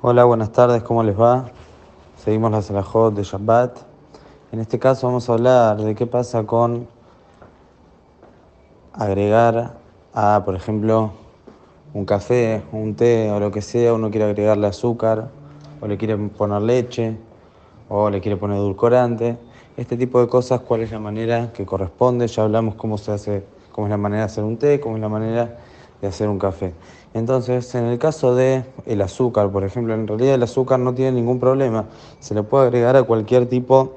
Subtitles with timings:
[0.00, 1.46] Hola, buenas tardes, ¿cómo les va?
[2.18, 3.78] Seguimos la Salahot de Shabbat.
[4.52, 6.86] En este caso vamos a hablar de qué pasa con
[8.92, 9.74] agregar
[10.14, 11.10] a, por ejemplo,
[11.94, 15.30] un café, un té o lo que sea, uno quiere agregarle azúcar,
[15.80, 17.18] o le quiere poner leche,
[17.88, 19.36] o le quiere poner edulcorante.
[19.76, 22.28] Este tipo de cosas, cuál es la manera que corresponde.
[22.28, 25.02] Ya hablamos cómo se hace, cómo es la manera de hacer un té, cómo es
[25.02, 25.58] la manera
[26.00, 26.74] de hacer un café.
[27.14, 31.12] Entonces, en el caso de el azúcar, por ejemplo, en realidad el azúcar no tiene
[31.12, 31.86] ningún problema.
[32.20, 33.94] Se le puede agregar a cualquier tipo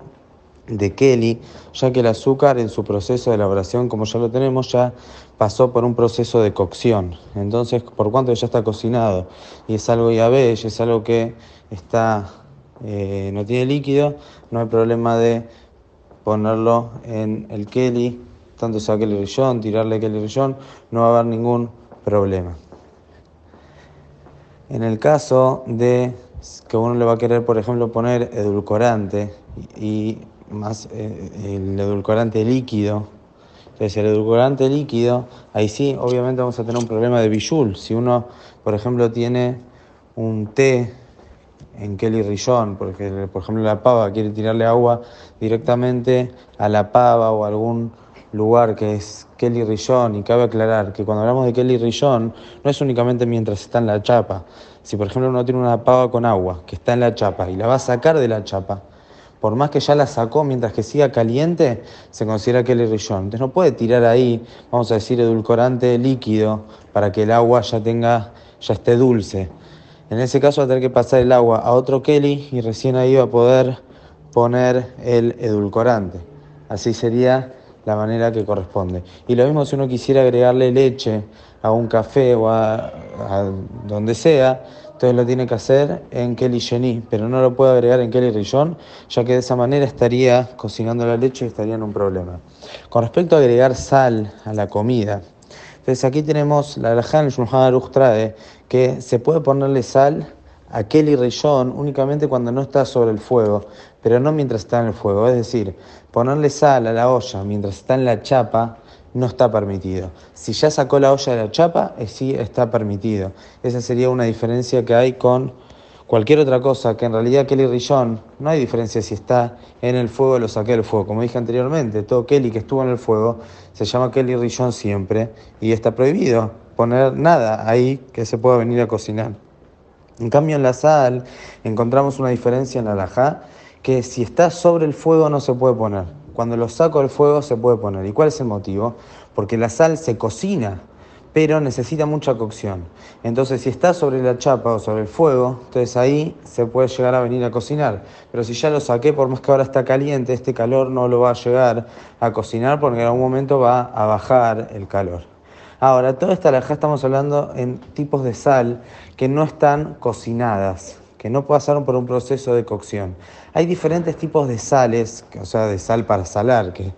[0.68, 1.40] de Kelly,
[1.74, 4.94] ya que el azúcar en su proceso de elaboración, como ya lo tenemos, ya
[5.38, 7.16] pasó por un proceso de cocción.
[7.36, 9.28] Entonces, por cuanto ya está cocinado
[9.68, 11.36] y es algo yabé, es algo que
[11.70, 12.30] está,
[12.86, 14.16] eh, no tiene líquido,
[14.52, 15.48] no hay problema de
[16.24, 18.22] ponerlo en el Kelly,
[18.58, 20.56] tanto sea Kelly Rillón, tirarle Kelly Rillón,
[20.92, 22.56] no va a haber ningún problema.
[24.70, 26.14] En el caso de
[26.68, 29.34] que uno le va a querer, por ejemplo, poner edulcorante
[29.76, 33.08] y más eh, el edulcorante líquido,
[33.66, 37.76] entonces el edulcorante líquido, ahí sí, obviamente vamos a tener un problema de bijul.
[37.76, 38.26] Si uno,
[38.64, 39.60] por ejemplo, tiene
[40.16, 40.94] un té
[41.80, 45.02] en Kelly Rillón, porque por ejemplo la pava quiere tirarle agua
[45.40, 47.92] directamente a la pava o a algún
[48.34, 52.72] lugar que es Kelly Rillón, y cabe aclarar que cuando hablamos de Kelly Rillón no
[52.72, 54.44] es únicamente mientras está en la chapa.
[54.84, 57.56] Si por ejemplo uno tiene una pava con agua que está en la chapa y
[57.56, 58.82] la va a sacar de la chapa,
[59.40, 63.24] por más que ya la sacó mientras que siga caliente, se considera Kelly Rillón.
[63.24, 66.62] Entonces no puede tirar ahí, vamos a decir, edulcorante líquido
[66.94, 69.50] para que el agua ya tenga, ya esté dulce.
[70.12, 72.96] En ese caso va a tener que pasar el agua a otro Kelly y recién
[72.96, 73.80] ahí va a poder
[74.32, 76.20] poner el edulcorante.
[76.70, 77.54] Así sería
[77.86, 79.04] la manera que corresponde.
[79.28, 81.24] Y lo mismo si uno quisiera agregarle leche
[81.62, 82.92] a un café o a,
[83.88, 88.00] donde sea, entonces lo tiene que hacer en Kelly Jenny, pero no lo puede agregar
[88.02, 88.78] en Kelly Rillón,
[89.10, 92.40] ya que de esa manera estaría cocinando la leche y estaría en un problema.
[92.90, 95.22] Con respecto a agregar sal a la comida,
[95.80, 98.36] entonces aquí tenemos la Rajan Shulchan trae
[98.68, 100.28] que se puede ponerle sal
[100.70, 103.66] a Kelly Rillón únicamente cuando no está sobre el fuego,
[104.02, 105.28] pero no mientras está en el fuego.
[105.28, 105.76] Es decir,
[106.12, 108.78] ponerle sal a la olla mientras está en la chapa
[109.14, 110.12] no está permitido.
[110.34, 113.32] Si ya sacó la olla de la chapa, eh, sí está permitido.
[113.64, 115.54] Esa sería una diferencia que hay con
[116.08, 120.10] cualquier otra cosa, que en realidad Kelly Rillón no hay diferencia si está en el
[120.10, 121.08] fuego o lo saqué del fuego.
[121.08, 123.40] Como dije anteriormente, todo Kelly que estuvo en el fuego
[123.74, 128.82] se llama Kelly Rillón siempre y está prohibido poner nada ahí que se pueda venir
[128.82, 129.34] a cocinar.
[130.20, 131.24] En cambio, en la sal
[131.64, 133.44] encontramos una diferencia en la alajá,
[133.82, 136.06] que si está sobre el fuego no se puede poner.
[136.34, 138.06] Cuando lo saco del fuego se puede poner.
[138.06, 138.96] ¿Y cuál es el motivo?
[139.36, 140.82] Porque la sal se cocina,
[141.34, 142.86] pero necesita mucha cocción.
[143.24, 147.16] Entonces, si está sobre la chapa o sobre el fuego, entonces ahí se puede llegar
[147.16, 148.04] a venir a cocinar.
[148.32, 151.20] Pero si ya lo saqué, por más que ahora está caliente, este calor no lo
[151.20, 151.88] va a llegar
[152.20, 155.24] a cocinar porque en algún momento va a bajar el calor.
[155.80, 158.84] Ahora, toda esta alajá estamos hablando en tipos de sal
[159.18, 163.16] que no están cocinadas, que no pasaron por un proceso de cocción.
[163.54, 166.94] Hay diferentes tipos de sales, o sea, de sal para salar, que,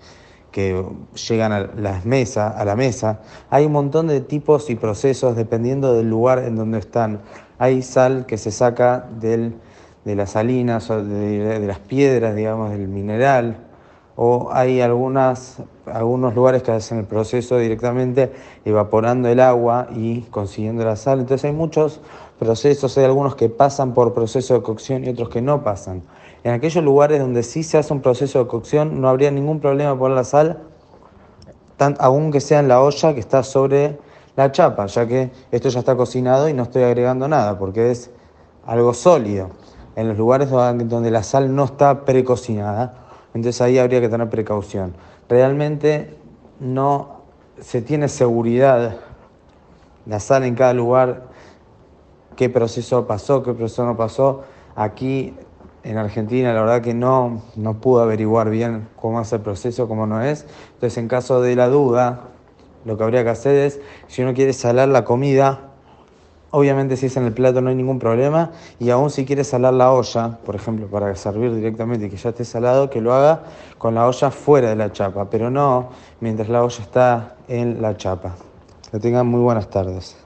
[0.50, 0.82] que
[1.28, 3.20] llegan a, las mesas, a la mesa.
[3.50, 7.20] Hay un montón de tipos y procesos dependiendo del lugar en donde están.
[7.60, 9.56] Hay sal que se saca del,
[10.06, 13.58] de las salinas, o de, de las piedras, digamos, del mineral
[14.16, 18.32] o hay algunas, algunos lugares que hacen el proceso directamente
[18.66, 21.20] evaporando el agua y consiguiendo la sal.
[21.20, 22.02] Entonces hay muchos
[22.40, 26.04] procesos, hay algunos que pasan por proceso de cocción y otros que no pasan.
[26.44, 29.98] En aquellos lugares donde sí se hace un proceso de cocción no habría ningún problema
[29.98, 30.64] poner la sal,
[32.00, 33.98] aunque sea en la olla que está sobre
[34.36, 38.10] la chapa, ya que esto ya está cocinado y no estoy agregando nada, porque es
[38.66, 39.50] algo sólido.
[39.96, 44.96] En los lugares donde la sal no está precocinada, entonces ahí habría que tener precaución.
[45.30, 46.18] Realmente
[46.60, 47.24] no
[47.60, 48.98] se tiene seguridad
[50.06, 51.28] la sal en cada lugar,
[52.36, 54.44] qué proceso pasó, qué proceso no pasó.
[54.76, 55.34] Aquí
[55.84, 60.08] en Argentina la verdad que no, no pude averiguar bien cómo es el proceso, cómo
[60.08, 60.46] no es.
[60.74, 62.22] Entonces en caso de la duda,
[62.86, 65.73] lo que habría que hacer es, si uno quiere salar la comida,
[66.56, 69.74] Obviamente si es en el plato no hay ningún problema y aún si quieres salar
[69.74, 73.42] la olla, por ejemplo, para servir directamente y que ya esté salado, que lo haga
[73.80, 75.90] con la olla fuera de la chapa, pero no
[76.20, 78.36] mientras la olla está en la chapa.
[78.92, 80.23] Que tengan muy buenas tardes.